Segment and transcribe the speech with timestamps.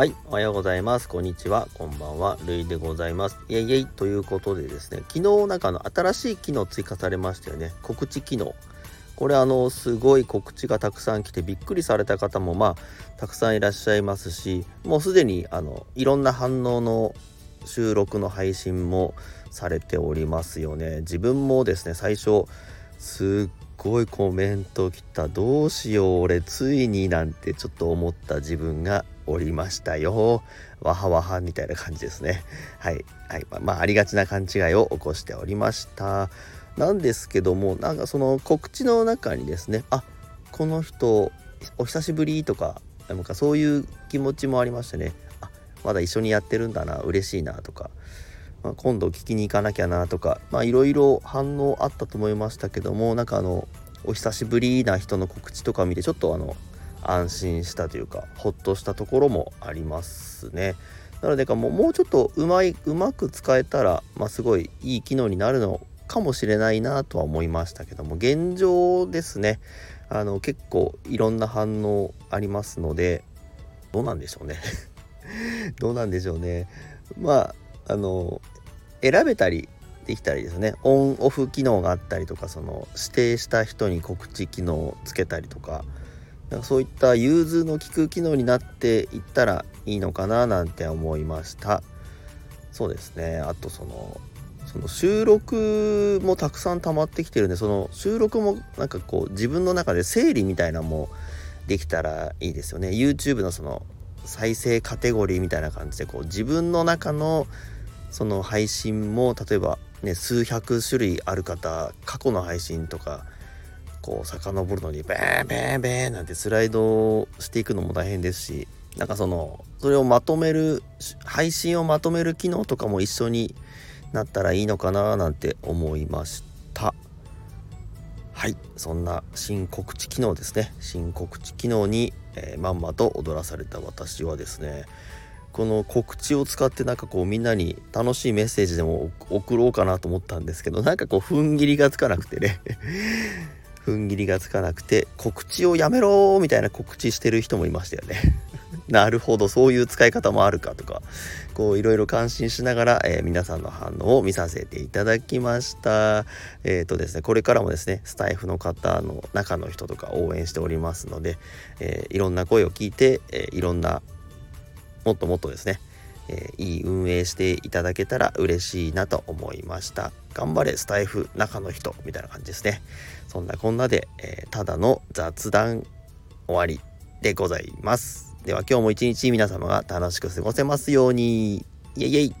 [0.00, 1.08] はい、おはようございます。
[1.08, 1.68] こんにちは。
[1.74, 2.38] こんばんは。
[2.46, 3.36] るいでございます。
[3.48, 7.72] イェイイェイということでですね、昨日なんかの新しい機能追加されましたよね。
[7.82, 8.54] 告知機能。
[9.20, 12.76] これあのすごい告知がたくさん来てびっくりされた方もまあ
[13.18, 17.14] たくさんいらっしゃいますしもうすでにあのいろんな反応の
[17.66, 19.12] 収録の配信も
[19.50, 22.46] されておりますよね自分もですね最初
[23.00, 30.42] すっごいコメント来たどうしよう俺ついになんてちょっと思った自分がおりましたよ。
[30.82, 32.44] わはわはみたいな感じですね。
[32.78, 36.28] はい、はいまあ、まあありがちな勘違いを起こしておりました。
[36.76, 40.04] なんですけどもなんかその告知の中にですねあ
[40.52, 41.32] この人
[41.78, 45.14] お久しぶりとかなんかそういう気持ちもありましてね。
[45.40, 45.48] あ
[45.84, 47.88] まだ一緒にやってるんだな嬉しいなとか、
[48.62, 53.66] まあ、今度聞きに行かなきゃなとかいろいろ反応あったと思いましたけどもなんかあの
[54.04, 56.56] お久しぶりな人の告知とか見てちょっとあの
[57.02, 60.74] 安心したというかほっとしたところもありますね。
[61.22, 69.60] なのでかもうもうちょっとうまいうまく使えたら、まあ、すごいいい機能になるのかもしれないなとは思いましたけども現状ですね。
[70.08, 73.22] あの結構いろんな反応ありますので
[73.92, 74.56] どうなんでしょうね。
[75.78, 76.68] どうなんでしょうね。
[77.18, 77.54] まあ
[77.90, 78.40] あの
[79.02, 79.68] 選べたり
[80.06, 80.74] できたりですね。
[80.82, 85.84] オンオフ機能があったりとかその指定した人に告知機能をつけたりとか
[86.50, 91.82] なんかそういった融通の利く機能になっていったらいいのかななんて思いました。
[92.72, 93.38] そうですね。
[93.38, 94.20] あとその
[94.66, 101.08] その収録もたくさん溜まってきてるんでその収録もなんかこう自分の中で整理みたいなも
[101.66, 102.90] できたらいいですよね。
[102.90, 103.82] YouTube のその
[104.24, 107.46] 再生カテゴリーみたいな感じでこう自分の中の
[108.10, 113.24] その配信も例えばね数百種類ある方過去の配信とか
[114.02, 120.82] こう遡るのにベーベーベーなんてスライドしていくのも大変ですしなんかそのそれをまとめる
[121.24, 123.54] 配信をまとめる機能とかも一緒に
[124.12, 126.42] なったらいいのかななんて思いまし
[126.74, 126.94] た。
[128.32, 130.72] はいそんな新告知機能ですね。
[130.80, 134.86] 新告知機能に、えー、まんまと踊らされた私はですね
[135.52, 142.60] この告知を使ってなんかこうみんなに楽しいメッセージでも送ろうかなと思ったんですけどなんかこう踏ん切りがつかなくてね。
[143.86, 148.36] 踏ん切りがつかなくて告知をやめろみたいな告知してる人もいましたよね。
[148.88, 151.02] なるほどそういう使い方もあるかとか。
[151.60, 156.24] こういろいろ感心しながら、えー、皆さんの反応を見させていただきました。
[156.64, 161.36] えっ、ー、とですねこれからもですねスタイフの方の中の人とか応援しておりますので、
[161.80, 164.00] えー、いろんな声を聞いて、えいろんな
[165.04, 165.80] もっともっとですね
[166.30, 170.12] えー、いい運営していただけたら嬉しいなと思いました。
[170.32, 172.80] 頑張れスタイフ中の人みたいな感じですね。
[173.26, 175.84] そんなこんなで、えー、ただの雑談
[176.46, 176.80] 終わり
[177.20, 178.36] でございます。
[178.44, 181.66] では今日も一日皆様が楽しく過ごせますように。
[181.96, 182.34] イエイイエイ